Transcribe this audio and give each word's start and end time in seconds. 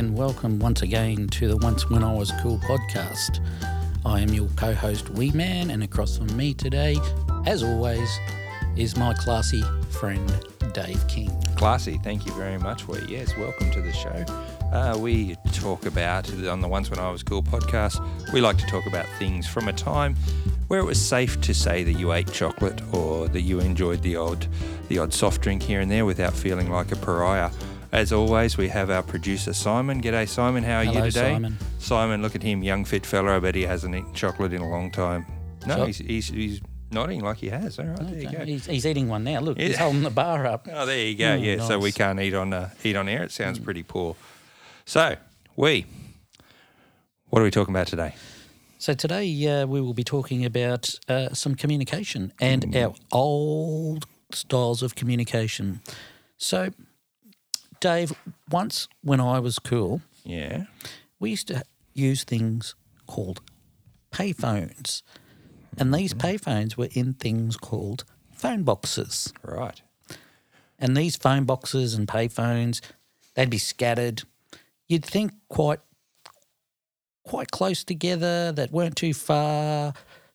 and 0.00 0.16
welcome 0.16 0.58
once 0.58 0.80
again 0.80 1.28
to 1.28 1.46
the 1.46 1.58
Once 1.58 1.90
When 1.90 2.02
I 2.02 2.10
Was 2.14 2.32
Cool 2.40 2.56
podcast. 2.60 3.38
I 4.06 4.20
am 4.20 4.30
your 4.30 4.48
co 4.56 4.72
host, 4.72 5.10
Wee 5.10 5.30
Man, 5.32 5.68
and 5.68 5.82
across 5.82 6.16
from 6.16 6.34
me 6.38 6.54
today, 6.54 6.96
as 7.44 7.62
always, 7.62 8.08
is 8.78 8.96
my 8.96 9.12
classy 9.12 9.62
friend, 9.90 10.26
Dave 10.72 11.06
King. 11.06 11.30
Classy, 11.54 11.98
thank 12.02 12.24
you 12.24 12.32
very 12.32 12.56
much. 12.56 12.88
Well, 12.88 13.04
yes, 13.10 13.36
welcome 13.36 13.70
to 13.72 13.82
the 13.82 13.92
show. 13.92 14.24
Uh, 14.72 14.96
we 14.98 15.36
talk 15.52 15.84
about, 15.84 16.32
on 16.46 16.62
the 16.62 16.68
Once 16.68 16.88
When 16.88 16.98
I 16.98 17.10
Was 17.10 17.22
Cool 17.22 17.42
podcast, 17.42 18.02
we 18.32 18.40
like 18.40 18.56
to 18.56 18.66
talk 18.68 18.86
about 18.86 19.04
things 19.18 19.46
from 19.46 19.68
a 19.68 19.72
time 19.74 20.16
where 20.68 20.80
it 20.80 20.86
was 20.86 20.98
safe 20.98 21.38
to 21.42 21.52
say 21.52 21.84
that 21.84 21.92
you 21.92 22.14
ate 22.14 22.32
chocolate 22.32 22.80
or 22.94 23.28
that 23.28 23.42
you 23.42 23.60
enjoyed 23.60 24.00
the 24.00 24.16
odd, 24.16 24.46
the 24.88 24.96
odd 24.96 25.12
soft 25.12 25.42
drink 25.42 25.62
here 25.62 25.82
and 25.82 25.90
there 25.90 26.06
without 26.06 26.32
feeling 26.32 26.70
like 26.70 26.90
a 26.90 26.96
pariah. 26.96 27.50
As 27.92 28.12
always, 28.12 28.56
we 28.56 28.68
have 28.68 28.88
our 28.88 29.02
producer 29.02 29.52
Simon. 29.52 30.00
G'day, 30.00 30.28
Simon. 30.28 30.62
How 30.62 30.78
are 30.78 30.84
Hello, 30.84 31.04
you 31.04 31.10
today? 31.10 31.32
Simon. 31.32 31.58
Simon, 31.78 32.22
look 32.22 32.36
at 32.36 32.42
him, 32.42 32.62
young 32.62 32.84
fit 32.84 33.04
fella. 33.04 33.36
I 33.36 33.40
bet 33.40 33.56
he 33.56 33.62
hasn't 33.62 33.94
eaten 33.96 34.14
chocolate 34.14 34.52
in 34.52 34.62
a 34.62 34.68
long 34.70 34.92
time. 34.92 35.26
No, 35.66 35.76
So- 35.76 35.86
he's, 35.86 35.98
he's, 35.98 36.28
he's 36.28 36.60
nodding 36.92 37.20
like 37.20 37.38
he 37.38 37.48
has. 37.48 37.80
All 37.80 37.86
right, 37.86 37.98
there 37.98 38.14
you 38.22 38.30
go. 38.30 38.44
He's, 38.44 38.66
he's 38.66 38.86
eating 38.86 39.08
one 39.08 39.24
now. 39.24 39.40
Look, 39.40 39.58
he's 39.58 39.76
holding 39.76 40.02
the 40.02 40.10
bar 40.10 40.46
up. 40.46 40.68
Oh, 40.72 40.86
there 40.86 41.04
you 41.04 41.16
go. 41.16 41.36
Mm, 41.36 41.44
yeah, 41.44 41.66
so 41.66 41.80
we 41.80 41.90
can't 41.90 42.20
eat 42.20 42.32
on 42.34 42.52
uh, 42.52 42.70
eat 42.84 42.94
on 42.94 43.08
air. 43.08 43.24
It 43.24 43.32
sounds 43.32 43.58
pretty 43.58 43.82
poor. 43.82 44.14
So 44.84 45.16
we, 45.56 45.84
what 47.28 47.40
are 47.40 47.44
we 47.44 47.50
talking 47.50 47.74
about 47.74 47.88
today? 47.88 48.14
So 48.78 48.94
today 48.94 49.46
uh, 49.62 49.66
we 49.66 49.80
will 49.80 49.94
be 49.94 50.04
talking 50.04 50.44
about 50.44 50.94
uh, 51.08 51.30
some 51.34 51.56
communication 51.56 52.32
and 52.40 52.74
our 52.76 52.94
old 53.12 54.06
styles 54.32 54.82
of 54.82 54.94
communication. 54.94 55.80
So, 56.38 56.70
Dave, 57.80 58.12
once 58.50 58.88
when 59.02 59.20
I 59.20 59.38
was 59.38 59.58
cool, 59.58 60.02
Yeah. 60.24 60.64
we 61.18 61.30
used 61.30 61.48
to 61.48 61.64
use 61.94 62.24
things 62.24 62.74
called 63.06 63.40
payphones. 64.12 65.02
And 65.78 65.94
these 65.94 66.12
mm-hmm. 66.12 66.26
payphones 66.26 66.76
were 66.76 66.88
in 66.92 67.14
things 67.14 67.56
called 67.56 68.04
phone 68.32 68.62
boxes. 68.62 69.32
Right. 69.42 69.80
And 70.78 70.96
these 70.96 71.16
phone 71.16 71.44
boxes 71.44 71.94
and 71.94 72.06
payphones, 72.06 72.80
they'd 73.34 73.50
be 73.50 73.58
scattered. 73.58 74.22
You'd 74.88 75.04
think 75.04 75.32
quite 75.48 75.80
quite 77.24 77.50
close 77.50 77.84
together, 77.84 78.50
that 78.52 78.72
weren't 78.72 78.96
too 78.96 79.14
far. 79.14 79.92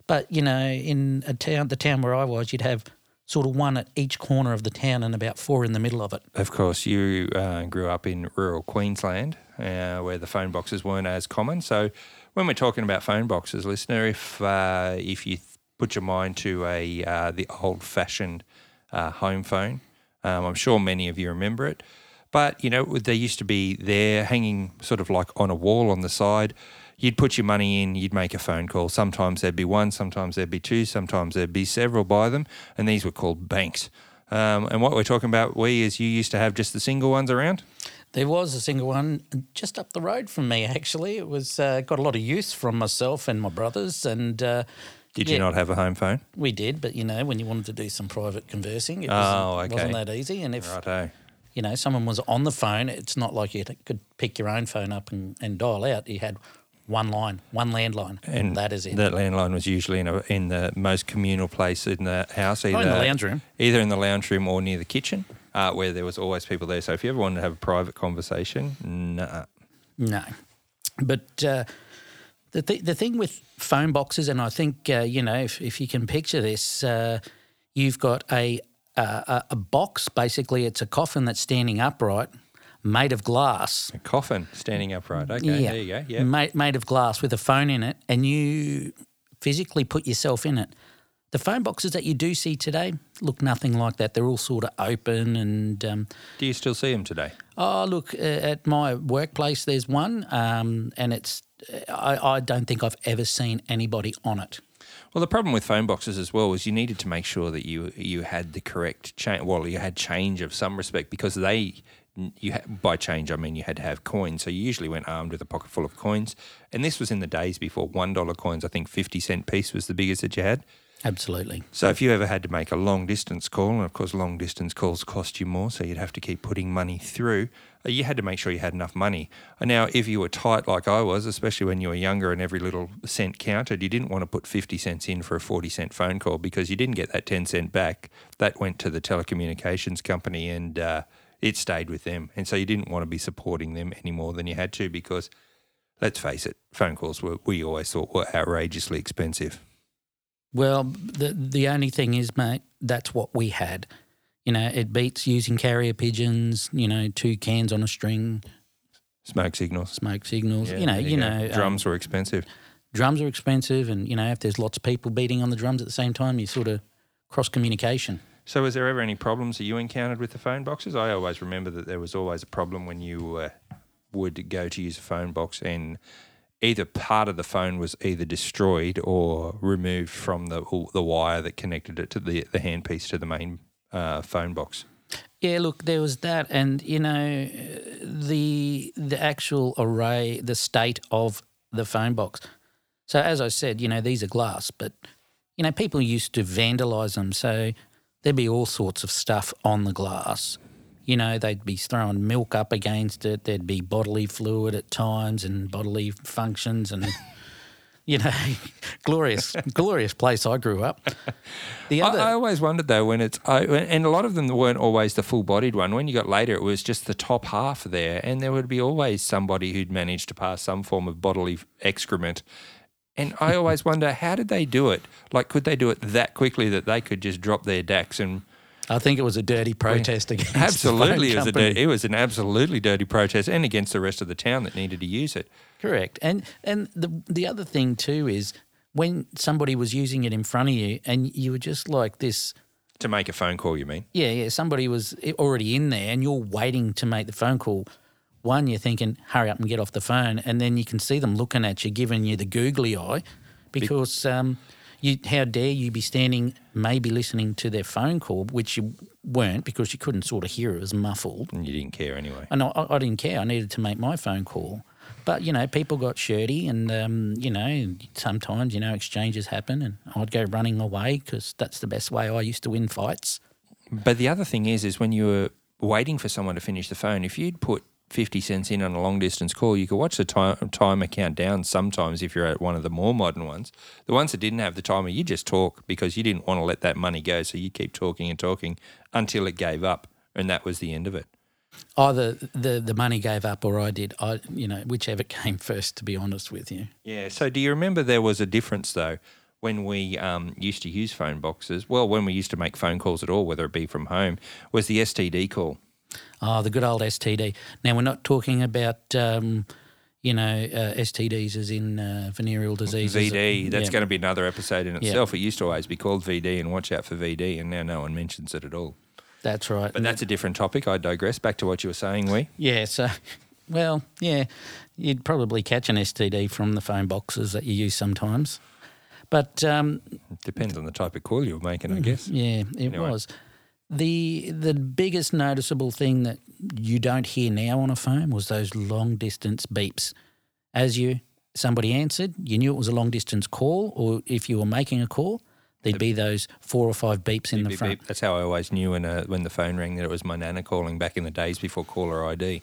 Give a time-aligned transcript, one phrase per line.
[0.07, 2.83] But, you know, in a town the town where I was, you'd have
[3.25, 6.01] sort of one at each corner of the town and about four in the middle
[6.01, 6.21] of it.
[6.35, 11.07] Of course, you uh, grew up in rural Queensland, uh, where the phone boxes weren't
[11.07, 11.61] as common.
[11.61, 11.89] So,
[12.33, 16.37] when we're talking about phone boxes, listener, if uh, if you th- put your mind
[16.37, 18.43] to a uh, the old-fashioned
[18.91, 19.81] uh, home phone,
[20.23, 21.81] um, I'm sure many of you remember it.
[22.31, 25.89] But you know, they used to be there, hanging sort of like on a wall
[25.89, 26.53] on the side.
[26.97, 28.87] You'd put your money in, you'd make a phone call.
[28.89, 32.45] Sometimes there'd be one, sometimes there'd be two, sometimes there'd be several by them,
[32.77, 33.89] and these were called banks.
[34.31, 37.11] Um, and what we're talking about, we is you used to have just the single
[37.11, 37.63] ones around.
[38.13, 40.63] There was a single one just up the road from me.
[40.65, 44.41] Actually, it was uh, got a lot of use from myself and my brothers, and
[44.41, 44.63] uh,
[45.13, 45.33] Did Yeah.
[45.33, 46.21] you not have a home phone?
[46.35, 46.79] we did.
[46.81, 49.83] But you know, when you wanted to do some private conversing, it Oh, wasn't, okay.
[49.85, 50.41] wasn't that easy.
[50.43, 51.11] And if Righto.
[51.53, 54.65] you know someone was on the phone, it's not like you could pick your own
[54.65, 56.07] phone up and, and dial out.
[56.07, 56.37] You had
[56.87, 58.95] one line, one landline, and that is it.
[58.95, 62.77] That landline was usually in a, in the most communal place in the house, either
[62.77, 63.41] Oh, in the lounge room.
[63.59, 66.67] either in the lounge room or near the kitchen, uh, where there was always people
[66.67, 66.81] there.
[66.81, 69.45] So if you ever wanted to have a private conversation, nah.
[69.97, 70.23] No,
[71.01, 71.63] but uh,
[72.51, 75.79] the th- the thing with phone boxes, and I think uh, you know if, if
[75.81, 77.19] you can picture this, uh,
[77.73, 78.59] you've got a,
[78.97, 80.07] uh, a a box.
[80.09, 82.29] Basically, it's a coffin that's standing upright,
[82.85, 83.91] made of glass.
[83.93, 85.29] A coffin standing upright.
[85.29, 86.05] Okay, there you go.
[86.07, 86.23] Yeah.
[86.23, 88.93] made, made of glass with a phone in it, and you
[89.41, 90.69] physically put yourself in it.
[91.31, 94.13] The phone boxes that you do see today look nothing like that.
[94.13, 95.83] They're all sort of open and.
[95.83, 96.07] Um,
[96.37, 97.33] Do you still see them today?
[97.57, 101.41] Oh, look, uh, at my workplace, there's one, um, and it's.
[101.89, 104.59] I, I don't think I've ever seen anybody on it.
[105.13, 107.65] Well, the problem with phone boxes as well was you needed to make sure that
[107.65, 109.43] you you had the correct change.
[109.43, 111.83] Well, you had change of some respect because they
[112.39, 114.43] you had, by change I mean you had to have coins.
[114.43, 116.35] So you usually went armed with a pocket full of coins,
[116.71, 118.63] and this was in the days before one dollar coins.
[118.63, 120.63] I think fifty cent piece was the biggest that you had.
[121.03, 121.61] Absolutely.
[121.71, 124.39] So if you ever had to make a long distance call, and of course long
[124.39, 127.49] distance calls cost you more, so you'd have to keep putting money through.
[127.85, 129.29] uh, You had to make sure you had enough money.
[129.59, 132.41] And Now, if you were tight like I was, especially when you were younger and
[132.41, 135.69] every little cent counted, you didn't want to put fifty cents in for a forty
[135.69, 138.09] cent phone call because you didn't get that ten cent back.
[138.39, 141.03] That went to the telecommunications company, and uh,
[141.41, 142.29] it stayed with them.
[142.35, 144.89] And so you didn't want to be supporting them any more than you had to
[144.89, 145.29] because,
[146.01, 149.59] let's face it, phone calls were we always thought were outrageously expensive.
[150.53, 153.87] Well, the the only thing is, mate, that's what we had.
[154.45, 156.69] You know, it beats using carrier pigeons.
[156.71, 158.43] You know, two cans on a string,
[159.23, 159.91] Smoke signals.
[159.91, 160.71] smoke signals.
[160.71, 161.27] Yeah, you know, you go.
[161.29, 162.45] know, um, drums were expensive.
[162.93, 165.81] drums are expensive, and you know, if there's lots of people beating on the drums
[165.81, 166.79] at the same time, you sort of
[167.27, 168.19] cross communication.
[168.45, 170.95] So, was there ever any problems that you encountered with the phone boxes?
[170.95, 173.49] I always remember that there was always a problem when you uh,
[174.13, 175.97] would go to use a phone box and
[176.61, 180.63] either part of the phone was either destroyed or removed from the
[180.93, 183.59] the wire that connected it to the the handpiece to the main
[183.91, 184.85] uh, phone box.
[185.41, 187.45] Yeah, look, there was that, and you know,
[188.01, 192.41] the the actual array, the state of the phone box.
[193.07, 194.93] So as I said, you know, these are glass, but
[195.57, 197.31] you know, people used to vandalise them.
[197.31, 197.71] So
[198.25, 200.57] there'd be all sorts of stuff on the glass.
[201.05, 203.43] You know, they'd be throwing milk up against it.
[203.43, 207.05] There'd be bodily fluid at times and bodily functions, and
[208.05, 208.31] you know,
[209.03, 211.01] glorious, glorious place I grew up.
[211.89, 214.47] The I, other, I always wondered though when it's I, and a lot of them
[214.47, 215.93] weren't always the full-bodied one.
[215.93, 218.81] When you got later, it was just the top half there, and there would be
[218.81, 222.41] always somebody who'd managed to pass some form of bodily excrement.
[223.17, 225.01] And I always wonder how did they do it?
[225.31, 228.41] Like, could they do it that quickly that they could just drop their DAX and
[228.87, 231.69] I think it was a dirty protest against the phone absolutely it was, a company.
[231.69, 234.75] dirty, it was an absolutely dirty protest and against the rest of the town that
[234.75, 235.49] needed to use it.
[235.81, 236.19] Correct.
[236.21, 238.53] And and the the other thing too is
[238.93, 242.53] when somebody was using it in front of you and you were just like this
[242.99, 244.05] To make a phone call, you mean?
[244.13, 247.87] yeah, yeah, somebody was already in there and you're waiting to make the phone call.
[248.45, 250.37] One, you're thinking, hurry up and get off the phone.
[250.39, 253.23] And then you can see them looking at you, giving you the googly eye
[253.71, 254.59] because um,
[255.01, 258.93] you, how dare you be standing, maybe listening to their phone call, which you
[259.23, 261.51] weren't because you couldn't sort of hear it, it was muffled.
[261.53, 262.45] And you didn't care anyway.
[262.51, 263.39] And I, I didn't care.
[263.39, 264.83] I needed to make my phone call.
[265.25, 269.81] But, you know, people got shirty and, um, you know, sometimes, you know, exchanges happen
[269.81, 273.39] and I'd go running away because that's the best way I used to win fights.
[273.91, 276.95] But the other thing is, is when you were waiting for someone to finish the
[276.95, 280.17] phone, if you'd put 50 cents in on a long distance call, you could watch
[280.17, 283.71] the time, timer count down sometimes if you're at one of the more modern ones.
[284.05, 286.63] The ones that didn't have the timer, you just talk because you didn't want to
[286.63, 287.43] let that money go.
[287.43, 288.77] So you keep talking and talking
[289.13, 290.07] until it gave up.
[290.35, 291.25] And that was the end of it.
[291.97, 294.13] Either the, the money gave up or I did.
[294.19, 296.87] I, you know, whichever came first, to be honest with you.
[297.03, 297.29] Yeah.
[297.29, 299.17] So do you remember there was a difference though
[299.61, 301.89] when we um, used to use phone boxes?
[301.89, 304.37] Well, when we used to make phone calls at all, whether it be from home,
[304.71, 305.79] was the STD call.
[306.41, 307.55] Oh, the good old STD.
[307.83, 309.65] Now, we're not talking about, um,
[310.21, 313.31] you know, uh, STDs as in uh, venereal diseases.
[313.31, 313.69] VD.
[313.69, 313.91] That's Yeah.
[313.91, 315.09] going to be another episode in Yeah.
[315.09, 315.33] itself.
[315.33, 318.01] It used to always be called VD and watch out for VD, and now no
[318.01, 318.95] one mentions it at all.
[319.43, 319.93] That's right.
[319.93, 320.87] But that's a different topic.
[320.87, 321.37] I digress.
[321.37, 322.49] Back to what you were saying, we.
[322.57, 323.07] Yeah, so,
[323.69, 324.45] well, yeah,
[324.97, 328.59] you'd probably catch an STD from the phone boxes that you use sometimes.
[329.29, 330.01] But um,
[330.43, 332.27] Depends on the type of call you were making, I guess.
[332.27, 333.09] yeah, it Anyway.
[333.09, 333.27] was.
[333.89, 336.39] The the biggest noticeable thing that
[336.79, 340.13] you don't hear now on a phone was those long distance beeps.
[340.73, 341.19] As you
[341.53, 345.01] somebody answered, you knew it was a long distance call, or if you were making
[345.01, 345.41] a call,
[345.83, 347.99] there'd be those four or five beeps in the Beep, front.
[347.99, 348.07] beep.
[348.07, 350.35] That's how I always knew when, uh, when the phone rang that it was my
[350.35, 352.61] nana calling back in the days before caller ID.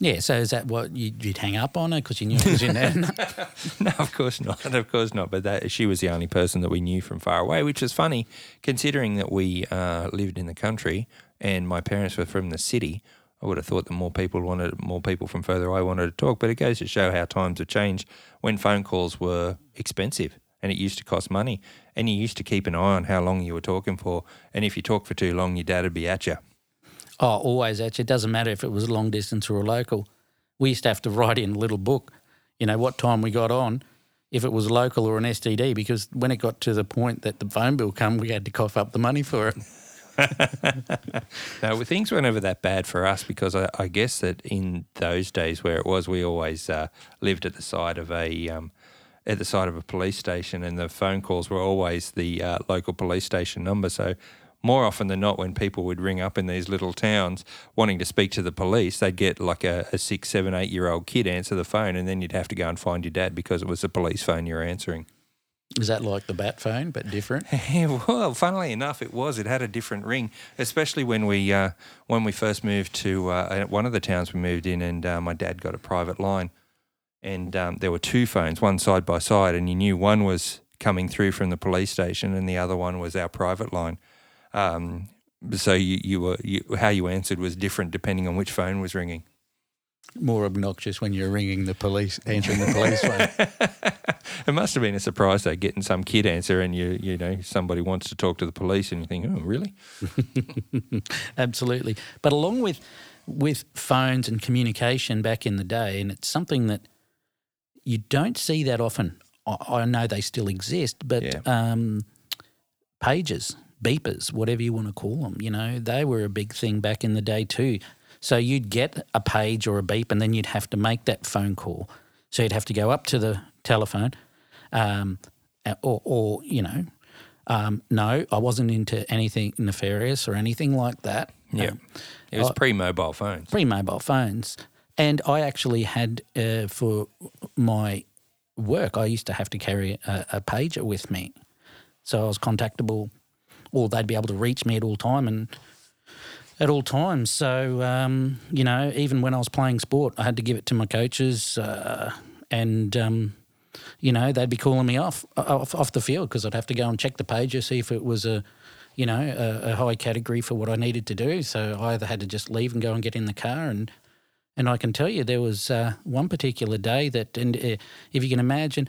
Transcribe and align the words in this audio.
Yeah, 0.00 0.18
so 0.18 0.34
is 0.34 0.50
that 0.50 0.66
what 0.66 0.96
you, 0.96 1.12
you'd 1.20 1.38
hang 1.38 1.56
up 1.56 1.76
on 1.76 1.92
her 1.92 1.98
because 1.98 2.20
you 2.20 2.26
knew 2.26 2.36
it 2.36 2.46
was 2.46 2.62
in 2.62 2.74
there? 2.74 2.94
no, 3.80 3.92
of 3.98 4.12
course 4.12 4.40
not. 4.40 4.64
Of 4.64 4.90
course 4.90 5.14
not. 5.14 5.30
But 5.30 5.44
that 5.44 5.70
she 5.70 5.86
was 5.86 6.00
the 6.00 6.08
only 6.08 6.26
person 6.26 6.62
that 6.62 6.68
we 6.68 6.80
knew 6.80 7.00
from 7.00 7.20
far 7.20 7.40
away, 7.40 7.62
which 7.62 7.80
was 7.80 7.92
funny 7.92 8.26
considering 8.62 9.14
that 9.16 9.30
we 9.30 9.66
uh, 9.70 10.10
lived 10.12 10.36
in 10.36 10.46
the 10.46 10.54
country 10.54 11.06
and 11.40 11.68
my 11.68 11.80
parents 11.80 12.16
were 12.16 12.24
from 12.24 12.50
the 12.50 12.58
city. 12.58 13.02
I 13.40 13.46
would 13.46 13.56
have 13.56 13.66
thought 13.66 13.86
that 13.86 13.92
more 13.92 14.10
people 14.10 14.40
wanted 14.40 14.82
more 14.82 15.00
people 15.00 15.26
from 15.28 15.42
further 15.42 15.66
away 15.66 15.82
wanted 15.82 16.06
to 16.06 16.12
talk, 16.12 16.38
but 16.40 16.50
it 16.50 16.54
goes 16.56 16.78
to 16.78 16.86
show 16.86 17.12
how 17.12 17.24
times 17.26 17.58
have 17.58 17.68
changed. 17.68 18.08
When 18.40 18.56
phone 18.56 18.82
calls 18.82 19.20
were 19.20 19.58
expensive 19.76 20.38
and 20.62 20.72
it 20.72 20.78
used 20.78 20.96
to 20.98 21.04
cost 21.04 21.30
money, 21.30 21.60
and 21.94 22.08
you 22.08 22.16
used 22.16 22.38
to 22.38 22.42
keep 22.42 22.66
an 22.66 22.74
eye 22.74 22.96
on 22.96 23.04
how 23.04 23.20
long 23.20 23.42
you 23.42 23.52
were 23.52 23.60
talking 23.60 23.98
for, 23.98 24.24
and 24.54 24.64
if 24.64 24.76
you 24.78 24.82
talked 24.82 25.06
for 25.06 25.12
too 25.12 25.34
long, 25.34 25.56
your 25.56 25.64
dad 25.64 25.84
would 25.84 25.92
be 25.92 26.08
at 26.08 26.26
you. 26.26 26.38
Oh, 27.20 27.36
always 27.38 27.80
actually. 27.80 28.02
It 28.02 28.08
doesn't 28.08 28.30
matter 28.30 28.50
if 28.50 28.64
it 28.64 28.72
was 28.72 28.90
long 28.90 29.10
distance 29.10 29.48
or 29.48 29.60
a 29.60 29.64
local. 29.64 30.08
We 30.58 30.70
used 30.70 30.82
to 30.84 30.88
have 30.88 31.02
to 31.02 31.10
write 31.10 31.38
in 31.38 31.54
a 31.54 31.58
little 31.58 31.78
book, 31.78 32.12
you 32.58 32.66
know, 32.66 32.78
what 32.78 32.98
time 32.98 33.22
we 33.22 33.30
got 33.30 33.50
on, 33.50 33.82
if 34.30 34.44
it 34.44 34.52
was 34.52 34.70
local 34.70 35.06
or 35.06 35.18
an 35.18 35.24
STD, 35.24 35.74
because 35.74 36.08
when 36.12 36.30
it 36.30 36.36
got 36.36 36.60
to 36.62 36.74
the 36.74 36.84
point 36.84 37.22
that 37.22 37.38
the 37.38 37.48
phone 37.48 37.76
bill 37.76 37.92
come, 37.92 38.18
we 38.18 38.30
had 38.30 38.44
to 38.44 38.50
cough 38.50 38.76
up 38.76 38.92
the 38.92 38.98
money 38.98 39.22
for 39.22 39.48
it. 39.48 39.56
No, 41.62 41.82
things 41.82 42.12
weren't 42.12 42.26
ever 42.26 42.40
that 42.40 42.62
bad 42.62 42.86
for 42.86 43.06
us 43.06 43.24
because 43.24 43.54
I, 43.54 43.68
I 43.78 43.88
guess 43.88 44.20
that 44.20 44.42
in 44.42 44.84
those 44.94 45.30
days 45.30 45.64
where 45.64 45.76
it 45.76 45.86
was, 45.86 46.06
we 46.06 46.24
always 46.24 46.70
uh, 46.70 46.88
lived 47.20 47.46
at 47.46 47.54
the 47.54 47.62
side 47.62 47.98
of 47.98 48.12
a 48.12 48.48
um, 48.48 48.70
at 49.26 49.38
the 49.38 49.44
side 49.44 49.66
of 49.68 49.76
a 49.76 49.82
police 49.82 50.18
station, 50.18 50.62
and 50.62 50.78
the 50.78 50.88
phone 50.88 51.22
calls 51.22 51.48
were 51.50 51.60
always 51.60 52.12
the 52.12 52.42
uh, 52.42 52.58
local 52.68 52.92
police 52.92 53.24
station 53.24 53.64
number. 53.64 53.88
So 53.88 54.14
more 54.64 54.84
often 54.84 55.08
than 55.08 55.20
not, 55.20 55.38
when 55.38 55.54
people 55.54 55.84
would 55.84 56.00
ring 56.00 56.20
up 56.20 56.38
in 56.38 56.46
these 56.46 56.68
little 56.68 56.94
towns 56.94 57.44
wanting 57.76 57.98
to 57.98 58.04
speak 58.04 58.30
to 58.32 58.42
the 58.42 58.50
police, 58.50 58.98
they'd 58.98 59.14
get 59.14 59.38
like 59.38 59.62
a, 59.62 59.86
a 59.92 59.98
six, 59.98 60.30
seven, 60.30 60.54
eight 60.54 60.70
year 60.70 60.88
old 60.88 61.06
kid 61.06 61.26
answer 61.26 61.54
the 61.54 61.64
phone, 61.64 61.94
and 61.96 62.08
then 62.08 62.22
you'd 62.22 62.32
have 62.32 62.48
to 62.48 62.54
go 62.54 62.68
and 62.68 62.80
find 62.80 63.04
your 63.04 63.10
dad 63.10 63.34
because 63.34 63.62
it 63.62 63.68
was 63.68 63.82
the 63.82 63.88
police 63.88 64.22
phone 64.22 64.46
you 64.46 64.54
were 64.54 64.62
answering. 64.62 65.06
Is 65.78 65.88
that 65.88 66.04
like 66.04 66.26
the 66.26 66.34
bat 66.34 66.60
phone, 66.60 66.90
but 66.90 67.10
different? 67.10 67.46
Yeah, 67.70 67.98
well, 68.06 68.32
funnily 68.34 68.70
enough, 68.70 69.02
it 69.02 69.12
was. 69.12 69.38
It 69.38 69.46
had 69.46 69.60
a 69.60 69.68
different 69.68 70.06
ring, 70.06 70.30
especially 70.58 71.02
when 71.02 71.26
we 71.26 71.52
uh, 71.52 71.70
when 72.06 72.22
we 72.24 72.32
first 72.32 72.62
moved 72.62 72.94
to 72.96 73.30
uh, 73.30 73.66
one 73.66 73.84
of 73.84 73.92
the 73.92 74.00
towns 74.00 74.32
we 74.32 74.40
moved 74.40 74.66
in, 74.66 74.80
and 74.80 75.04
uh, 75.04 75.20
my 75.20 75.34
dad 75.34 75.60
got 75.60 75.74
a 75.74 75.78
private 75.78 76.20
line, 76.20 76.50
and 77.22 77.56
um, 77.56 77.76
there 77.80 77.90
were 77.90 77.98
two 77.98 78.26
phones, 78.26 78.60
one 78.60 78.78
side 78.78 79.04
by 79.04 79.18
side, 79.18 79.54
and 79.54 79.68
you 79.68 79.74
knew 79.74 79.96
one 79.96 80.24
was 80.24 80.60
coming 80.78 81.08
through 81.08 81.32
from 81.32 81.50
the 81.50 81.56
police 81.56 81.90
station, 81.90 82.34
and 82.34 82.48
the 82.48 82.58
other 82.58 82.76
one 82.76 82.98
was 82.98 83.16
our 83.16 83.28
private 83.28 83.72
line. 83.72 83.98
Um, 84.54 85.08
so 85.52 85.74
you, 85.74 85.98
you 86.02 86.20
were 86.22 86.36
you, 86.42 86.64
how 86.78 86.88
you 86.88 87.08
answered 87.08 87.38
was 87.38 87.54
different 87.56 87.90
depending 87.90 88.26
on 88.26 88.36
which 88.36 88.50
phone 88.50 88.80
was 88.80 88.94
ringing. 88.94 89.24
More 90.20 90.44
obnoxious 90.44 91.00
when 91.00 91.12
you're 91.12 91.28
ringing 91.30 91.64
the 91.64 91.74
police, 91.74 92.20
answering 92.26 92.60
the 92.60 92.72
police 92.72 93.00
phone. 93.00 93.92
It 94.46 94.52
must 94.52 94.74
have 94.74 94.82
been 94.82 94.94
a 94.94 95.00
surprise 95.00 95.44
though, 95.44 95.54
getting 95.56 95.82
some 95.82 96.02
kid 96.04 96.26
answer, 96.26 96.60
and 96.60 96.74
you 96.74 96.98
you 97.02 97.16
know 97.18 97.40
somebody 97.42 97.80
wants 97.80 98.08
to 98.10 98.14
talk 98.14 98.38
to 98.38 98.46
the 98.46 98.52
police, 98.52 98.92
and 98.92 99.00
you 99.00 99.06
think, 99.06 99.26
oh, 99.26 99.40
really? 99.40 99.74
Absolutely. 101.38 101.96
But 102.22 102.32
along 102.32 102.60
with 102.60 102.80
with 103.26 103.64
phones 103.74 104.28
and 104.28 104.40
communication 104.42 105.22
back 105.22 105.46
in 105.46 105.56
the 105.56 105.64
day, 105.64 106.00
and 106.00 106.10
it's 106.10 106.28
something 106.28 106.66
that 106.66 106.82
you 107.84 107.98
don't 107.98 108.36
see 108.36 108.62
that 108.64 108.80
often. 108.80 109.18
I, 109.46 109.56
I 109.68 109.84
know 109.86 110.06
they 110.06 110.20
still 110.20 110.48
exist, 110.48 111.06
but 111.08 111.22
Yeah. 111.22 111.40
um, 111.46 112.04
pages, 113.00 113.56
beepers, 113.84 114.32
whatever 114.32 114.62
you 114.62 114.72
want 114.72 114.86
to 114.88 114.92
call 114.92 115.22
them, 115.22 115.36
you 115.40 115.50
know, 115.50 115.78
they 115.78 116.04
were 116.04 116.24
a 116.24 116.28
big 116.28 116.52
thing 116.52 116.80
back 116.80 117.04
in 117.04 117.14
the 117.14 117.22
day 117.22 117.44
too. 117.44 117.78
So 118.20 118.36
you'd 118.38 118.70
get 118.70 119.06
a 119.12 119.20
page 119.20 119.66
or 119.66 119.76
a 119.78 119.82
beep, 119.82 120.10
and 120.10 120.20
then 120.20 120.32
you'd 120.32 120.46
have 120.46 120.68
to 120.70 120.76
make 120.76 121.04
that 121.04 121.26
phone 121.26 121.54
call. 121.54 121.88
So 122.30 122.42
you'd 122.42 122.52
have 122.52 122.64
to 122.64 122.72
go 122.72 122.90
up 122.90 123.06
to 123.06 123.18
the 123.18 123.40
telephone, 123.62 124.12
um, 124.72 125.18
or, 125.82 126.00
or 126.04 126.40
you 126.42 126.62
know, 126.62 126.86
um, 127.46 127.82
no, 127.90 128.24
I 128.32 128.38
wasn't 128.38 128.70
into 128.70 129.08
anything 129.12 129.52
nefarious 129.58 130.26
or 130.26 130.34
anything 130.34 130.74
like 130.74 131.02
that. 131.02 131.34
Yeah, 131.52 131.72
Um, 131.72 131.80
it 132.32 132.38
was 132.38 132.50
pre-mobile 132.56 133.12
phones. 133.12 133.50
pre 133.50 133.64
mobile 133.64 134.00
phones. 134.00 134.56
And 134.96 135.20
I 135.26 135.40
actually 135.40 135.82
had, 135.82 136.22
uh, 136.36 136.66
for 136.68 137.08
my 137.56 138.04
work, 138.56 138.96
I 138.96 139.06
used 139.06 139.26
to 139.26 139.32
have 139.32 139.50
to 139.50 139.58
carry 139.58 139.98
a, 140.06 140.24
a 140.32 140.40
pager 140.40 140.82
with 140.82 141.10
me. 141.10 141.32
So 142.04 142.24
I 142.24 142.26
was 142.26 142.38
contactable, 142.38 143.10
or 143.74 143.88
they'd 143.88 144.06
be 144.06 144.14
able 144.14 144.28
to 144.28 144.34
reach 144.34 144.64
me 144.64 144.76
at 144.76 144.84
all 144.84 144.96
time 144.96 145.28
and 145.28 145.48
at 146.60 146.70
all 146.70 146.82
times. 146.82 147.30
So, 147.30 147.82
um, 147.82 148.40
you 148.50 148.64
know, 148.64 148.92
even 148.94 149.20
when 149.20 149.34
I 149.34 149.38
was 149.38 149.48
playing 149.48 149.80
sport, 149.80 150.14
I 150.16 150.22
had 150.22 150.36
to 150.36 150.42
give 150.42 150.56
it 150.56 150.66
to 150.66 150.74
my 150.74 150.86
coaches. 150.86 151.58
Uh, 151.58 152.12
and 152.50 152.96
um, 152.96 153.34
you 154.00 154.12
know, 154.12 154.32
they'd 154.32 154.48
be 154.48 154.56
calling 154.56 154.86
me 154.86 154.96
off 154.96 155.24
off, 155.36 155.74
off 155.74 155.92
the 155.92 156.00
field 156.00 156.28
because 156.28 156.46
I'd 156.46 156.54
have 156.54 156.66
to 156.66 156.74
go 156.74 156.88
and 156.88 156.98
check 156.98 157.16
the 157.16 157.24
pager, 157.24 157.62
see 157.62 157.78
if 157.78 157.90
it 157.90 158.04
was 158.04 158.24
a, 158.24 158.44
you 158.94 159.06
know, 159.06 159.20
a, 159.20 159.72
a, 159.72 159.76
high 159.76 159.96
category 159.96 160.40
for 160.40 160.54
what 160.54 160.68
I 160.68 160.76
needed 160.76 161.06
to 161.06 161.14
do. 161.14 161.42
So 161.42 161.76
I 161.80 161.94
either 161.94 162.06
had 162.06 162.20
to 162.20 162.26
just 162.26 162.50
leave 162.50 162.72
and 162.72 162.80
go 162.80 162.92
and 162.94 163.02
get 163.02 163.16
in 163.16 163.24
the 163.24 163.34
car, 163.34 163.68
and 163.68 163.90
and 164.56 164.68
I 164.68 164.76
can 164.76 164.92
tell 164.92 165.08
you 165.08 165.24
there 165.24 165.40
was 165.40 165.70
uh, 165.70 165.94
one 166.04 166.28
particular 166.28 166.78
day 166.78 167.08
that, 167.08 167.36
and 167.36 167.56
uh, 167.56 167.76
if 168.12 168.22
you 168.22 168.28
can 168.28 168.38
imagine, 168.38 168.88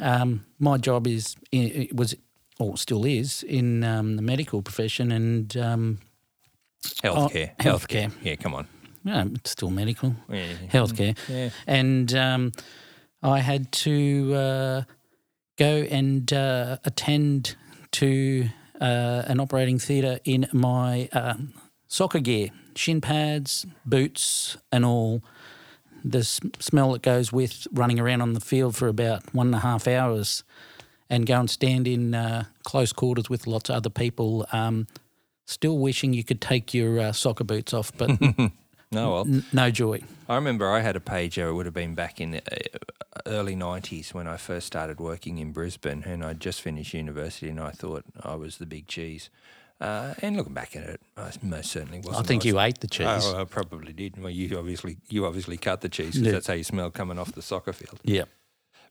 um, 0.00 0.44
my 0.58 0.76
job 0.78 1.06
is 1.06 1.36
was 1.92 2.16
or 2.58 2.76
still 2.76 3.04
is 3.04 3.42
in 3.42 3.82
um, 3.84 4.16
the 4.16 4.22
medical 4.22 4.62
profession 4.62 5.10
and 5.10 5.56
um, 5.56 5.98
healthcare. 7.02 7.52
Oh, 7.60 7.62
healthcare. 7.62 8.12
Yeah, 8.22 8.36
come 8.36 8.54
on. 8.54 8.68
Yeah, 9.04 9.24
it's 9.34 9.50
still 9.50 9.70
medical. 9.70 10.14
Yeah. 10.28 10.46
Healthcare. 10.72 11.16
Yeah. 11.28 11.50
And 11.66 12.14
um, 12.14 12.52
I 13.22 13.40
had 13.40 13.70
to 13.72 14.34
uh, 14.34 14.82
go 15.58 15.82
and 15.90 16.32
uh, 16.32 16.78
attend 16.84 17.56
to 17.92 18.48
uh, 18.80 19.22
an 19.26 19.40
operating 19.40 19.78
theatre 19.78 20.20
in 20.24 20.48
my 20.52 21.08
um, 21.12 21.52
soccer 21.86 22.20
gear, 22.20 22.48
shin 22.76 23.00
pads, 23.00 23.66
boots, 23.84 24.56
and 24.72 24.84
all. 24.84 25.22
The 26.06 26.22
smell 26.22 26.92
that 26.92 27.00
goes 27.00 27.32
with 27.32 27.66
running 27.72 27.98
around 27.98 28.20
on 28.20 28.34
the 28.34 28.40
field 28.40 28.76
for 28.76 28.88
about 28.88 29.34
one 29.34 29.46
and 29.46 29.54
a 29.54 29.60
half 29.60 29.88
hours 29.88 30.44
and 31.14 31.26
go 31.26 31.40
and 31.40 31.48
stand 31.50 31.86
in 31.88 32.14
uh, 32.14 32.44
close 32.64 32.92
quarters 32.92 33.28
with 33.30 33.46
lots 33.46 33.70
of 33.70 33.76
other 33.76 33.90
people. 33.90 34.46
Um, 34.52 34.86
still 35.46 35.78
wishing 35.78 36.12
you 36.12 36.24
could 36.24 36.40
take 36.40 36.74
your 36.74 36.98
uh, 37.00 37.12
soccer 37.12 37.44
boots 37.44 37.72
off, 37.74 37.92
but 37.96 38.08
no, 38.90 39.12
well, 39.12 39.20
n- 39.26 39.44
no 39.52 39.70
joy. 39.70 40.00
I 40.28 40.34
remember 40.36 40.70
I 40.70 40.80
had 40.80 40.96
a 40.96 41.00
pager. 41.00 41.48
It 41.48 41.52
would 41.52 41.66
have 41.66 41.74
been 41.74 41.94
back 41.94 42.20
in 42.20 42.32
the 42.32 42.42
uh, 42.50 42.78
early 43.26 43.54
'90s 43.56 44.12
when 44.14 44.26
I 44.26 44.36
first 44.36 44.66
started 44.66 45.00
working 45.00 45.38
in 45.38 45.52
Brisbane, 45.52 46.02
and 46.06 46.24
I'd 46.24 46.40
just 46.40 46.60
finished 46.62 46.94
university, 46.94 47.48
and 47.50 47.60
I 47.60 47.70
thought 47.70 48.04
I 48.22 48.34
was 48.34 48.58
the 48.58 48.66
big 48.66 48.86
cheese. 48.86 49.30
Uh, 49.80 50.14
and 50.22 50.36
looking 50.36 50.54
back 50.54 50.76
at 50.76 50.84
it, 50.84 51.00
I 51.16 51.30
most 51.42 51.70
certainly 51.72 51.98
wasn't. 51.98 52.24
I 52.24 52.26
think 52.26 52.44
I 52.46 52.48
you 52.48 52.60
ate 52.60 52.78
the 52.80 52.86
cheese. 52.86 53.06
Oh, 53.26 53.40
I 53.40 53.44
probably 53.44 53.92
did. 53.92 54.16
Well, 54.16 54.30
you 54.30 54.56
obviously 54.56 54.96
you 55.10 55.26
obviously 55.26 55.56
cut 55.58 55.80
the 55.80 55.88
cheese 55.88 56.12
because 56.14 56.26
Yeah. 56.26 56.32
that's 56.32 56.46
how 56.46 56.54
you 56.54 56.64
smell 56.64 56.90
coming 56.90 57.18
off 57.18 57.32
the 57.32 57.42
soccer 57.42 57.72
field. 57.72 58.00
yeah. 58.04 58.24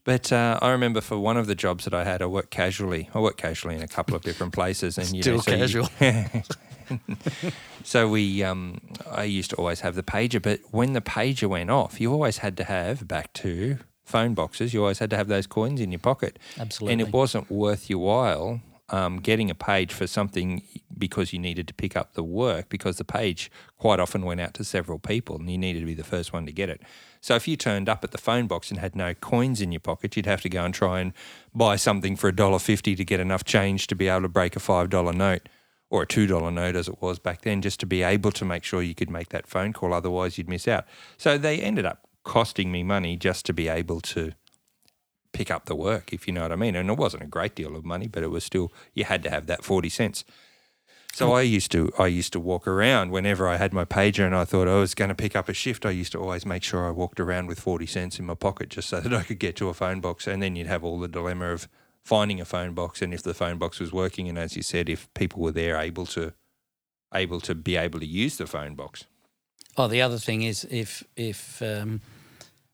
But 0.06 0.32
uh, 0.34 0.60
I 0.62 0.72
remember 0.72 1.00
for 1.00 1.18
one 1.18 1.38
of 1.38 1.48
the 1.48 1.56
jobs 1.56 1.86
that 1.86 1.94
I 1.94 2.04
had, 2.04 2.22
I 2.22 2.26
worked 2.26 2.50
casually. 2.52 3.10
I 3.14 3.20
worked 3.20 3.38
casually 3.38 3.76
in 3.76 3.82
a 3.82 3.88
couple 3.88 4.16
of 4.16 4.22
different 4.22 4.52
places, 4.54 4.98
and 4.98 5.08
you 5.10 5.24
know, 5.24 5.40
Still 5.40 5.42
so 5.42 5.52
you- 5.52 5.88
casual. 6.10 6.44
so 7.84 8.10
we, 8.10 8.44
um, 8.44 8.80
I 9.10 9.24
used 9.24 9.52
to 9.52 9.56
always 9.56 9.80
have 9.82 9.96
the 9.96 10.04
pager, 10.04 10.42
but 10.42 10.60
when 10.72 10.94
the 10.94 11.02
pager 11.02 11.48
went 11.48 11.70
off, 11.70 12.00
you 12.02 12.12
always 12.12 12.40
had 12.40 12.58
to 12.58 12.64
have 12.66 13.08
back 13.08 13.32
to 13.34 13.78
phone 14.04 14.34
boxes. 14.34 14.74
You 14.74 14.82
always 14.82 15.00
had 15.00 15.10
to 15.12 15.18
have 15.18 15.28
those 15.28 15.48
coins 15.48 15.80
in 15.80 15.92
your 15.92 16.00
pocket, 16.00 16.38
Absolutely. 16.60 16.94
and 16.94 17.02
it 17.02 17.14
wasn't 17.14 17.50
worth 17.50 17.90
your 17.90 18.00
while 18.00 18.62
um, 18.90 19.18
getting 19.20 19.50
a 19.50 19.56
page 19.56 19.94
for 19.94 20.06
something 20.08 20.62
because 20.98 21.32
you 21.34 21.40
needed 21.40 21.68
to 21.70 21.74
pick 21.74 21.96
up 21.96 22.14
the 22.14 22.24
work 22.24 22.68
because 22.70 22.98
the 22.98 23.06
page 23.06 23.50
quite 23.78 24.00
often 24.00 24.24
went 24.24 24.42
out 24.42 24.54
to 24.56 24.64
several 24.66 25.00
people, 25.00 25.38
and 25.38 25.50
you 25.50 25.58
needed 25.58 25.80
to 25.80 25.86
be 25.86 25.94
the 25.94 26.04
first 26.04 26.34
one 26.34 26.46
to 26.46 26.52
get 26.52 26.70
it. 26.70 26.82
So 27.24 27.36
if 27.36 27.48
you 27.48 27.56
turned 27.56 27.88
up 27.88 28.04
at 28.04 28.12
the 28.12 28.18
phone 28.18 28.48
box 28.48 28.70
and 28.70 28.78
had 28.78 28.98
no 28.98 29.14
coins 29.14 29.62
in 29.62 29.72
your 29.72 29.80
pocket, 29.80 30.18
you'd 30.18 30.26
have 30.26 30.42
to 30.42 30.50
go 30.50 30.66
and 30.66 30.74
try 30.74 31.00
and 31.00 31.14
buy 31.56 31.78
something 31.78 32.18
for 32.18 32.28
a 32.28 32.36
dollar 32.36 32.60
fifty 32.60 32.96
to 32.96 33.06
get 33.06 33.22
enough 33.22 33.46
change 33.46 33.88
to 33.88 33.96
be 33.96 34.10
able 34.10 34.24
to 34.24 34.28
break 34.28 34.58
a 34.58 34.60
five 34.60 34.90
dollar 34.90 35.14
note 35.14 35.48
or 35.90 36.02
a 36.02 36.06
two 36.06 36.28
dollar 36.28 36.52
note 36.52 36.76
as 36.76 36.90
it 36.90 37.02
was 37.02 37.20
back 37.20 37.44
then, 37.44 37.62
just 37.62 37.80
to 37.80 37.86
be 37.86 38.04
able 38.04 38.34
to 38.34 38.44
make 38.44 38.66
sure 38.66 38.82
you 38.82 38.94
could 38.94 39.10
make 39.10 39.30
that 39.30 39.48
phone 39.48 39.72
call. 39.72 39.94
Otherwise, 39.94 40.38
you'd 40.38 40.50
miss 40.50 40.68
out. 40.68 40.84
So 41.18 41.38
they 41.38 41.62
ended 41.62 41.86
up 41.86 42.10
costing 42.26 42.74
me 42.74 42.84
money 42.84 43.16
just 43.16 43.46
to 43.46 43.54
be 43.54 43.70
able 43.70 44.02
to 44.02 44.34
pick 45.32 45.50
up 45.50 45.66
the 45.66 45.76
work, 45.76 46.12
if 46.12 46.28
you 46.28 46.34
know 46.34 46.42
what 46.42 46.52
I 46.52 46.58
mean. 46.58 46.76
And 46.76 46.90
it 46.90 46.98
wasn't 46.98 47.24
a 47.24 47.28
great 47.28 47.56
deal 47.56 47.78
of 47.78 47.86
money, 47.86 48.10
but 48.10 48.24
it 48.24 48.32
was 48.32 48.44
still 48.44 48.74
you 48.94 49.06
had 49.06 49.24
to 49.24 49.30
have 49.30 49.48
that 49.48 49.64
forty 49.64 49.88
cents. 49.88 50.26
So 51.14 51.34
I 51.34 51.42
used 51.44 51.72
to 51.74 51.92
I 52.00 52.08
used 52.08 52.34
to 52.34 52.40
walk 52.40 52.68
around 52.68 53.12
whenever 53.12 53.48
I 53.48 53.58
had 53.58 53.72
my 53.72 53.86
pager 53.86 54.26
and 54.26 54.36
I 54.36 54.46
thought 54.46 54.68
I 54.68 54.80
was 54.80 54.96
going 54.96 55.10
to 55.10 55.16
pick 55.16 55.36
up 55.36 55.48
a 55.48 55.54
shift. 55.54 55.86
I 55.86 55.92
used 55.92 56.12
to 56.14 56.20
always 56.20 56.44
make 56.44 56.64
sure 56.64 56.88
I 56.88 56.90
walked 56.90 57.20
around 57.20 57.46
with 57.46 57.60
forty 57.60 57.86
cents 57.86 58.18
in 58.18 58.26
my 58.26 58.34
pocket 58.34 58.70
just 58.70 58.90
so 58.90 59.00
that 59.02 59.14
I 59.14 59.22
could 59.22 59.40
get 59.40 59.56
to 59.58 59.70
a 59.70 59.76
phone 59.76 60.02
box. 60.02 60.26
And 60.26 60.42
then 60.42 60.56
you'd 60.56 60.68
have 60.68 60.84
all 60.84 61.00
the 61.00 61.08
dilemma 61.08 61.52
of 61.52 61.70
finding 62.04 62.42
a 62.42 62.46
phone 62.46 62.74
box 62.74 63.02
and 63.02 63.14
if 63.14 63.22
the 63.22 63.34
phone 63.34 63.58
box 63.58 63.80
was 63.80 63.94
working 63.94 64.28
and 64.28 64.38
as 64.38 64.58
you 64.58 64.64
said, 64.64 64.90
if 64.90 65.12
people 65.14 65.42
were 65.42 65.52
there 65.52 65.78
able 65.78 66.06
to 66.08 66.34
able 67.14 67.40
to 67.42 67.54
be 67.54 67.76
able 67.76 68.00
to 68.00 68.06
use 68.06 68.38
the 68.38 68.48
phone 68.48 68.74
box. 68.74 69.06
Oh, 69.78 69.88
the 69.88 70.02
other 70.02 70.18
thing 70.18 70.42
is 70.42 70.66
if 70.72 71.04
if 71.16 71.62
um, 71.62 72.02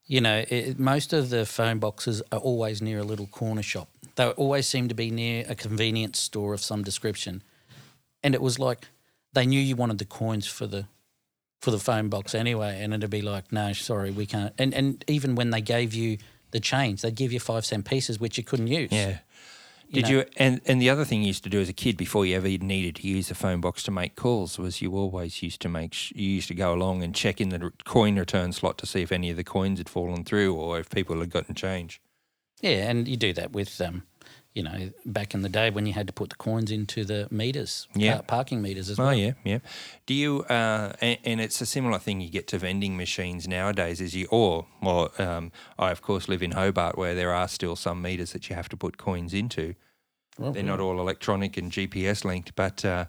you 0.05 0.21
know 0.21 0.45
it, 0.47 0.79
most 0.79 1.11
of 1.11 1.29
the 1.29 1.45
phone 1.45 1.79
boxes 1.79 2.21
are 2.31 2.39
always 2.39 2.81
near 2.81 2.99
a 2.99 3.03
little 3.03 3.27
corner 3.27 3.63
shop. 3.63 3.89
They 4.15 4.29
always 4.31 4.67
seem 4.67 4.87
to 4.87 4.95
be 4.95 5.11
near 5.11 5.45
a 5.47 5.55
convenience 5.55 6.19
store 6.19 6.53
of 6.53 6.61
some 6.61 6.83
description, 6.83 7.43
and 8.23 8.33
it 8.35 8.41
was 8.41 8.59
like 8.59 8.87
they 9.33 9.45
knew 9.45 9.59
you 9.59 9.75
wanted 9.75 9.97
the 9.99 10.05
coins 10.05 10.47
for 10.47 10.67
the 10.67 10.85
for 11.61 11.71
the 11.71 11.79
phone 11.79 12.07
box 12.09 12.33
anyway, 12.33 12.81
and 12.81 12.93
it'd 12.93 13.09
be 13.09 13.21
like, 13.21 13.51
no, 13.51 13.73
sorry, 13.73 14.11
we 14.11 14.25
can't. 14.25 14.53
And 14.57 14.73
and 14.73 15.03
even 15.07 15.35
when 15.35 15.49
they 15.49 15.61
gave 15.61 15.93
you 15.93 16.17
the 16.51 16.59
change, 16.59 17.01
they'd 17.01 17.15
give 17.15 17.31
you 17.31 17.39
five 17.39 17.65
cent 17.65 17.85
pieces 17.85 18.19
which 18.19 18.37
you 18.37 18.43
couldn't 18.43 18.67
use. 18.67 18.91
Yeah. 18.91 19.19
You 19.91 19.95
Did 19.95 20.03
know- 20.03 20.09
you 20.19 20.25
and 20.37 20.61
and 20.67 20.79
the 20.81 20.89
other 20.91 21.03
thing 21.03 21.21
you 21.21 21.27
used 21.27 21.43
to 21.45 21.49
do 21.49 21.59
as 21.59 21.67
a 21.69 21.73
kid 21.73 21.97
before 21.97 22.25
you 22.25 22.35
ever 22.35 22.47
needed 22.47 22.95
to 22.97 23.07
use 23.07 23.27
the 23.27 23.35
phone 23.35 23.59
box 23.59 23.81
to 23.83 23.91
make 23.91 24.15
calls 24.15 24.57
was 24.59 24.81
you 24.81 24.95
always 24.95 25.41
used 25.41 25.61
to 25.61 25.69
make 25.69 26.11
you 26.15 26.29
used 26.29 26.47
to 26.49 26.53
go 26.55 26.73
along 26.73 27.01
and 27.03 27.15
check 27.15 27.41
in 27.41 27.49
the 27.49 27.71
coin 27.85 28.17
return 28.17 28.53
slot 28.53 28.77
to 28.77 28.85
see 28.85 29.01
if 29.01 29.11
any 29.11 29.29
of 29.31 29.37
the 29.37 29.43
coins 29.43 29.79
had 29.79 29.89
fallen 29.89 30.23
through 30.23 30.53
or 30.53 30.79
if 30.79 30.89
people 30.91 31.19
had 31.19 31.31
gotten 31.31 31.55
change. 31.55 31.99
Yeah, 32.61 32.89
and 32.89 33.07
you 33.07 33.17
do 33.17 33.33
that 33.33 33.51
with, 33.53 33.79
um, 33.81 34.03
you 34.55 34.63
know, 34.63 34.89
back 35.05 35.33
in 35.33 35.41
the 35.43 35.49
day 35.49 35.69
when 35.69 35.85
you 35.85 35.93
had 35.93 36.07
to 36.07 36.13
put 36.13 36.29
the 36.29 36.35
coins 36.35 36.71
into 36.71 37.05
the 37.05 37.27
meters, 37.31 37.87
Yeah. 37.95 38.21
parking 38.21 38.61
meters 38.61 38.89
as 38.89 38.97
well. 38.97 39.09
Oh 39.09 39.11
yeah, 39.11 39.33
yeah. 39.43 39.59
Do 40.05 40.13
you? 40.13 40.41
Uh, 40.49 40.93
and, 41.01 41.17
and 41.23 41.41
it's 41.41 41.61
a 41.61 41.65
similar 41.65 41.99
thing 41.99 42.19
you 42.19 42.29
get 42.29 42.47
to 42.47 42.57
vending 42.57 42.97
machines 42.97 43.47
nowadays. 43.47 44.01
Is 44.01 44.15
you 44.15 44.27
or 44.31 44.65
well, 44.81 45.11
um, 45.19 45.51
I 45.77 45.91
of 45.91 46.01
course 46.01 46.27
live 46.27 46.41
in 46.41 46.51
Hobart 46.51 46.97
where 46.97 47.13
there 47.13 47.33
are 47.33 47.47
still 47.47 47.75
some 47.75 48.01
meters 48.01 48.31
that 48.33 48.49
you 48.49 48.55
have 48.55 48.69
to 48.69 48.77
put 48.77 48.97
coins 48.97 49.33
into. 49.33 49.75
Well, 50.37 50.51
They're 50.53 50.63
not 50.63 50.79
all 50.79 50.99
electronic 50.99 51.57
and 51.57 51.71
GPS 51.71 52.23
linked, 52.25 52.55
but 52.55 52.83
uh, 52.85 53.05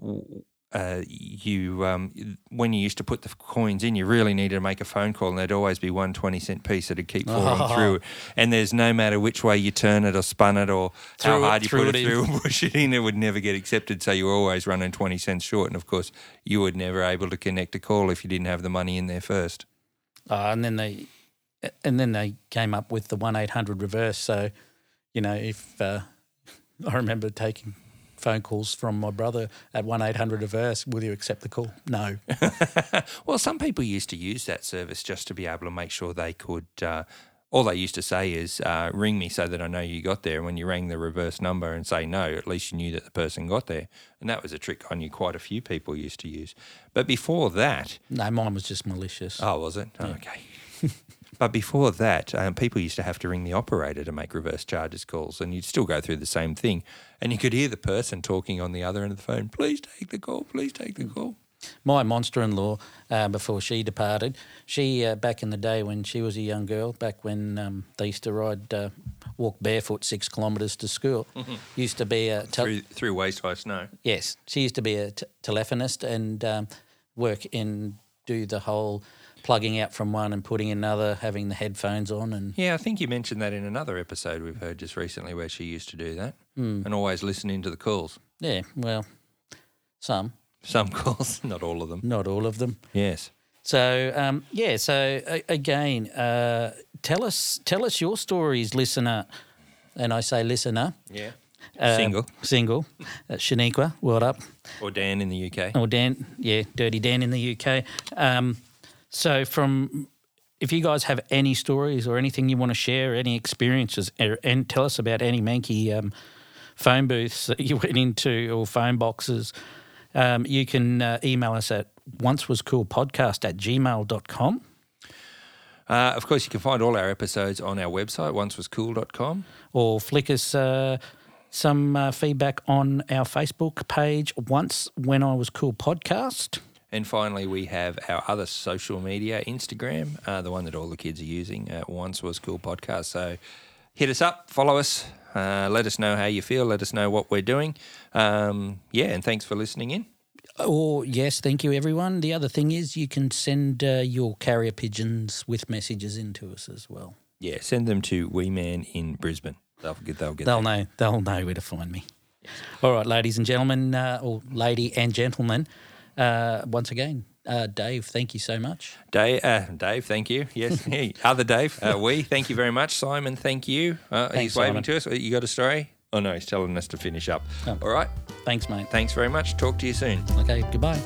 w- 0.00 0.44
uh, 0.74 1.02
you 1.08 1.86
um, 1.86 2.36
when 2.50 2.72
you 2.72 2.80
used 2.80 2.98
to 2.98 3.04
put 3.04 3.22
the 3.22 3.28
coins 3.38 3.84
in, 3.84 3.94
you 3.94 4.04
really 4.06 4.34
needed 4.34 4.56
to 4.56 4.60
make 4.60 4.80
a 4.80 4.84
phone 4.84 5.12
call, 5.12 5.28
and 5.28 5.38
there'd 5.38 5.52
always 5.52 5.78
be 5.78 5.88
one 5.88 6.12
20 6.12 6.40
cent 6.40 6.64
piece 6.64 6.88
that'd 6.88 7.06
keep 7.06 7.26
falling 7.28 7.60
Oh. 7.62 7.74
through. 7.74 8.00
And 8.36 8.52
there's 8.52 8.74
no 8.74 8.92
matter 8.92 9.20
which 9.20 9.44
way 9.44 9.56
you 9.56 9.70
turn 9.70 10.04
it 10.04 10.16
or 10.16 10.22
spun 10.22 10.56
it 10.56 10.68
or 10.68 10.90
how 11.22 11.36
Threw 11.36 11.44
it- 11.44 11.48
hard 11.48 11.62
you 11.62 11.68
put 11.68 11.88
it 11.88 11.94
it, 11.96 12.04
through 12.06 12.24
and 12.24 12.42
push 12.42 12.62
it 12.64 12.74
in, 12.74 12.92
it 12.92 12.98
would 12.98 13.16
never 13.16 13.38
get 13.38 13.54
accepted. 13.54 14.02
So 14.02 14.10
you 14.10 14.26
were 14.26 14.32
always 14.32 14.66
running 14.66 14.90
20 14.90 15.16
cents 15.18 15.44
short. 15.44 15.68
And 15.68 15.76
of 15.76 15.86
course, 15.86 16.10
you 16.44 16.60
were 16.60 16.72
never 16.72 17.02
able 17.04 17.30
to 17.30 17.36
connect 17.36 17.74
a 17.76 17.78
call 17.78 18.10
if 18.10 18.24
you 18.24 18.28
didn't 18.28 18.46
have 18.46 18.62
the 18.62 18.68
money 18.70 18.98
in 18.98 19.06
there 19.06 19.20
first. 19.20 19.66
Uh, 20.28 20.48
and 20.52 20.64
then 20.64 20.74
they, 20.76 21.06
and 21.84 22.00
then 22.00 22.10
they 22.12 22.34
came 22.50 22.74
up 22.74 22.90
with 22.90 23.08
the 23.08 23.16
one 23.16 23.36
eight 23.36 23.50
hundred 23.50 23.80
reverse. 23.80 24.18
So, 24.18 24.50
you 25.12 25.20
know, 25.20 25.34
if 25.34 25.80
uh, 25.80 26.00
I 26.88 26.94
remember 26.96 27.30
taking 27.30 27.74
phone 28.24 28.40
calls 28.42 28.74
from 28.74 28.98
my 28.98 29.10
brother 29.10 29.48
at 29.74 29.84
one 29.84 30.00
eight 30.02 30.16
hundred 30.16 30.40
reverse, 30.42 30.86
will 30.86 31.04
you 31.04 31.12
accept 31.12 31.42
the 31.42 31.48
call? 31.48 31.70
No. 31.88 32.16
Well, 33.26 33.38
some 33.38 33.58
people 33.58 33.84
used 33.84 34.08
to 34.10 34.16
use 34.16 34.44
that 34.46 34.64
service 34.64 35.02
just 35.02 35.26
to 35.28 35.34
be 35.34 35.46
able 35.46 35.66
to 35.66 35.70
make 35.70 35.90
sure 35.90 36.12
they 36.14 36.32
could. 36.32 36.66
Uh, 36.80 37.04
all 37.50 37.64
they 37.64 37.74
used 37.74 37.94
to 37.96 38.02
say 38.02 38.32
is, 38.32 38.60
uh, 38.62 38.90
"Ring 38.94 39.18
me 39.18 39.28
so 39.28 39.46
that 39.46 39.60
I 39.62 39.66
know 39.66 39.80
you 39.80 40.00
got 40.02 40.22
there." 40.22 40.42
When 40.42 40.56
you 40.56 40.66
rang 40.66 40.88
the 40.88 40.98
reverse 40.98 41.40
number 41.40 41.72
and 41.72 41.86
say 41.86 42.06
no, 42.06 42.24
at 42.32 42.46
least 42.46 42.72
you 42.72 42.78
knew 42.78 42.92
that 42.92 43.04
the 43.04 43.10
person 43.10 43.46
got 43.46 43.66
there, 43.66 43.88
and 44.20 44.28
that 44.30 44.42
was 44.42 44.52
a 44.52 44.58
trick 44.58 44.84
I 44.90 44.94
knew 44.94 45.10
quite 45.10 45.36
a 45.36 45.38
few 45.38 45.60
people 45.62 45.94
used 45.96 46.20
to 46.20 46.28
use. 46.28 46.54
But 46.94 47.06
before 47.06 47.50
that, 47.50 47.98
no, 48.10 48.30
mine 48.30 48.54
was 48.54 48.64
just 48.64 48.86
malicious. 48.86 49.40
oh, 49.42 49.58
was 49.60 49.76
it? 49.76 49.88
Oh, 50.00 50.06
okay. 50.06 50.40
but 51.38 51.52
before 51.52 51.90
that, 51.92 52.34
um, 52.34 52.54
people 52.54 52.80
used 52.80 52.96
to 52.96 53.02
have 53.02 53.18
to 53.20 53.28
ring 53.28 53.44
the 53.44 53.52
operator 53.52 54.04
to 54.04 54.12
make 54.12 54.34
reverse 54.34 54.64
charges 54.64 55.04
calls, 55.04 55.40
and 55.40 55.54
you'd 55.54 55.64
still 55.64 55.84
go 55.84 56.00
through 56.00 56.16
the 56.16 56.26
same 56.26 56.54
thing, 56.54 56.82
and 57.20 57.32
you 57.32 57.38
could 57.38 57.52
hear 57.52 57.68
the 57.68 57.76
person 57.76 58.22
talking 58.22 58.60
on 58.60 58.72
the 58.72 58.82
other 58.82 59.02
end 59.02 59.12
of 59.12 59.16
the 59.18 59.22
phone. 59.24 59.48
Please 59.48 59.80
take 59.80 60.10
the 60.10 60.18
call. 60.18 60.44
Please 60.44 60.72
take 60.72 60.96
the 60.96 61.04
call. 61.04 61.36
My 61.82 62.02
monster-in-law, 62.02 62.76
uh, 63.10 63.28
before 63.28 63.58
she 63.62 63.82
departed, 63.82 64.36
she 64.66 65.02
uh, 65.06 65.14
back 65.14 65.42
in 65.42 65.48
the 65.48 65.56
day 65.56 65.82
when 65.82 66.02
she 66.04 66.20
was 66.20 66.36
a 66.36 66.42
young 66.42 66.66
girl, 66.66 66.92
back 66.92 67.24
when 67.24 67.58
um, 67.58 67.84
they 67.96 68.06
used 68.06 68.22
to 68.24 68.34
ride, 68.34 68.74
uh, 68.74 68.90
walk 69.38 69.56
barefoot 69.62 70.04
six 70.04 70.28
kilometres 70.28 70.76
to 70.76 70.88
school, 70.88 71.26
used 71.74 71.96
to 71.96 72.04
be 72.04 72.28
a 72.28 72.42
tel- 72.46 72.66
Through 72.66 72.82
through 72.82 73.14
waist 73.14 73.40
high 73.40 73.54
snow. 73.54 73.88
yes, 74.02 74.36
she 74.46 74.60
used 74.60 74.74
to 74.74 74.82
be 74.82 74.96
a 74.96 75.10
t- 75.10 75.24
telephonist 75.42 76.04
and 76.04 76.44
um, 76.44 76.68
work 77.16 77.46
in 77.46 77.98
do 78.26 78.46
the 78.46 78.60
whole 78.60 79.02
plugging 79.42 79.78
out 79.78 79.92
from 79.92 80.12
one 80.12 80.32
and 80.32 80.42
putting 80.42 80.70
another, 80.70 81.16
having 81.20 81.48
the 81.50 81.54
headphones 81.54 82.10
on, 82.10 82.32
and 82.32 82.54
Yeah, 82.56 82.74
I 82.74 82.78
think 82.78 83.00
you 83.00 83.08
mentioned 83.08 83.42
that 83.42 83.52
in 83.52 83.64
another 83.64 83.98
episode 83.98 84.42
we've 84.42 84.56
heard 84.56 84.78
just 84.78 84.96
recently 84.96 85.34
where 85.34 85.48
she 85.50 85.64
used 85.64 85.88
to 85.90 85.96
do 85.96 86.14
that 86.14 86.34
and 86.56 86.94
always 86.94 87.22
listen 87.22 87.50
into 87.50 87.68
the 87.70 87.76
calls. 87.76 88.18
yeah, 88.40 88.62
well, 88.74 89.04
some, 90.00 90.32
Some 90.62 90.88
calls, 90.88 91.42
not 91.44 91.62
all 91.62 91.82
of 91.82 91.88
them. 91.90 92.00
not 92.02 92.26
all 92.26 92.46
of 92.46 92.56
them. 92.58 92.78
Yes. 92.94 93.30
So 93.62 94.12
um, 94.16 94.44
yeah, 94.52 94.76
so 94.76 95.20
a- 95.26 95.44
again, 95.48 96.08
uh, 96.10 96.72
tell 97.02 97.24
us 97.24 97.60
tell 97.64 97.84
us 97.84 98.00
your 98.00 98.16
stories, 98.18 98.74
listener, 98.74 99.26
and 99.96 100.12
I 100.12 100.20
say 100.20 100.42
listener, 100.44 100.94
Yeah. 101.10 101.30
Uh, 101.78 101.96
Single. 101.96 102.26
single, 102.42 102.86
uh, 103.28 103.34
Shaniqua, 103.34 103.94
what 104.00 104.22
up? 104.22 104.38
Or 104.80 104.90
Dan 104.90 105.20
in 105.20 105.28
the 105.28 105.50
UK. 105.50 105.76
or 105.76 105.86
Dan, 105.86 106.26
yeah, 106.38 106.62
Dirty 106.74 107.00
Dan 107.00 107.22
in 107.22 107.30
the 107.30 107.56
UK. 107.58 107.84
Um, 108.16 108.56
so, 109.10 109.44
from 109.44 110.08
if 110.60 110.72
you 110.72 110.80
guys 110.82 111.04
have 111.04 111.20
any 111.30 111.54
stories 111.54 112.06
or 112.06 112.16
anything 112.16 112.48
you 112.48 112.56
want 112.56 112.70
to 112.70 112.74
share, 112.74 113.14
any 113.14 113.36
experiences, 113.36 114.10
er, 114.20 114.38
and 114.42 114.68
tell 114.68 114.84
us 114.84 114.98
about 114.98 115.20
any 115.20 115.40
manky 115.40 115.96
um, 115.96 116.12
phone 116.74 117.06
booths 117.06 117.46
that 117.48 117.60
you 117.60 117.76
went 117.82 117.96
into 117.96 118.50
or 118.50 118.66
phone 118.66 118.96
boxes, 118.96 119.52
um, 120.14 120.46
you 120.46 120.64
can 120.64 121.02
uh, 121.02 121.18
email 121.22 121.52
us 121.52 121.70
at 121.70 121.88
once 122.20 122.48
was 122.48 122.62
cool 122.62 122.84
podcast 122.84 123.48
at 123.48 123.56
gmail.com. 123.56 124.60
Uh, 125.86 126.14
of 126.16 126.26
course, 126.26 126.44
you 126.44 126.50
can 126.50 126.60
find 126.60 126.82
all 126.82 126.96
our 126.96 127.10
episodes 127.10 127.60
on 127.60 127.78
our 127.78 127.90
website, 127.90 128.32
oncewascool.com. 128.32 129.44
or 129.74 130.00
flick 130.00 130.30
us 130.30 130.54
uh, 130.54 130.96
some 131.54 131.94
uh, 131.96 132.10
feedback 132.10 132.60
on 132.66 133.02
our 133.10 133.24
Facebook 133.24 133.86
page, 133.88 134.32
Once 134.36 134.88
When 134.96 135.22
I 135.22 135.34
Was 135.34 135.50
Cool 135.50 135.72
podcast. 135.72 136.58
And 136.90 137.06
finally, 137.06 137.46
we 137.46 137.66
have 137.66 137.98
our 138.08 138.22
other 138.28 138.46
social 138.46 139.00
media, 139.00 139.42
Instagram, 139.46 140.18
uh, 140.26 140.42
the 140.42 140.50
one 140.50 140.64
that 140.64 140.74
all 140.74 140.88
the 140.88 140.96
kids 140.96 141.20
are 141.20 141.24
using, 141.24 141.70
uh, 141.70 141.84
Once 141.88 142.22
Was 142.22 142.38
Cool 142.38 142.58
Podcast. 142.58 143.06
So 143.06 143.36
hit 143.94 144.10
us 144.10 144.20
up, 144.20 144.50
follow 144.50 144.76
us, 144.76 145.04
uh, 145.34 145.68
let 145.70 145.86
us 145.86 145.98
know 145.98 146.16
how 146.16 146.26
you 146.26 146.42
feel, 146.42 146.64
let 146.64 146.82
us 146.82 146.92
know 146.92 147.10
what 147.10 147.30
we're 147.30 147.42
doing. 147.42 147.74
Um, 148.12 148.80
yeah, 148.92 149.06
and 149.06 149.24
thanks 149.24 149.44
for 149.44 149.56
listening 149.56 149.90
in. 149.90 150.06
Or 150.58 151.04
yes, 151.04 151.40
thank 151.40 151.64
you, 151.64 151.72
everyone. 151.72 152.20
The 152.20 152.32
other 152.32 152.48
thing 152.48 152.70
is 152.70 152.96
you 152.96 153.08
can 153.08 153.30
send 153.30 153.82
uh, 153.82 154.02
your 154.04 154.36
carrier 154.36 154.72
pigeons 154.72 155.44
with 155.48 155.68
messages 155.68 156.16
into 156.16 156.52
us 156.52 156.68
as 156.68 156.88
well. 156.88 157.16
Yeah, 157.40 157.58
send 157.60 157.88
them 157.88 158.02
to 158.02 158.28
Wee 158.28 158.50
Man 158.50 158.84
in 158.84 159.14
Brisbane. 159.14 159.56
They'll 159.84 159.94
get, 160.02 160.18
they'll 160.18 160.34
get 160.34 160.46
They'll 160.46 160.62
that. 160.62 160.78
know. 160.78 160.86
They'll 160.96 161.20
know 161.20 161.44
where 161.44 161.54
to 161.54 161.60
find 161.60 161.92
me. 161.92 162.04
All 162.82 162.92
right, 162.92 163.06
ladies 163.06 163.36
and 163.36 163.46
gentlemen, 163.46 163.94
uh, 163.94 164.18
or 164.22 164.40
lady 164.50 164.92
and 164.96 165.12
gentlemen. 165.14 165.66
Uh, 166.16 166.62
once 166.66 166.90
again, 166.90 167.24
uh, 167.46 167.66
Dave, 167.66 168.04
thank 168.06 168.32
you 168.34 168.40
so 168.40 168.58
much. 168.58 168.96
Dave, 169.10 169.44
uh, 169.44 169.66
Dave, 169.76 170.04
thank 170.06 170.30
you. 170.30 170.46
Yes, 170.54 170.82
hey, 170.84 171.12
other 171.22 171.44
Dave, 171.44 171.78
uh, 171.82 171.98
we, 171.98 172.22
thank 172.22 172.48
you 172.50 172.56
very 172.56 172.70
much. 172.70 172.94
Simon, 172.96 173.36
thank 173.36 173.68
you. 173.68 173.98
Uh, 174.10 174.28
Thanks, 174.28 174.40
he's 174.42 174.56
waving 174.56 174.72
Simon. 174.72 174.82
to 174.84 174.96
us. 174.96 175.06
You 175.06 175.30
got 175.30 175.44
a 175.44 175.46
story? 175.46 175.90
Oh, 176.12 176.20
no, 176.20 176.32
he's 176.34 176.46
telling 176.46 176.76
us 176.78 176.86
to 176.88 176.96
finish 176.96 177.28
up. 177.28 177.42
Oh. 177.66 177.76
All 177.82 177.88
right. 177.88 178.08
Thanks, 178.44 178.68
mate. 178.68 178.88
Thanks 178.90 179.12
very 179.12 179.28
much. 179.28 179.56
Talk 179.56 179.78
to 179.80 179.86
you 179.86 179.92
soon. 179.92 180.22
Okay, 180.38 180.62
goodbye. 180.70 181.00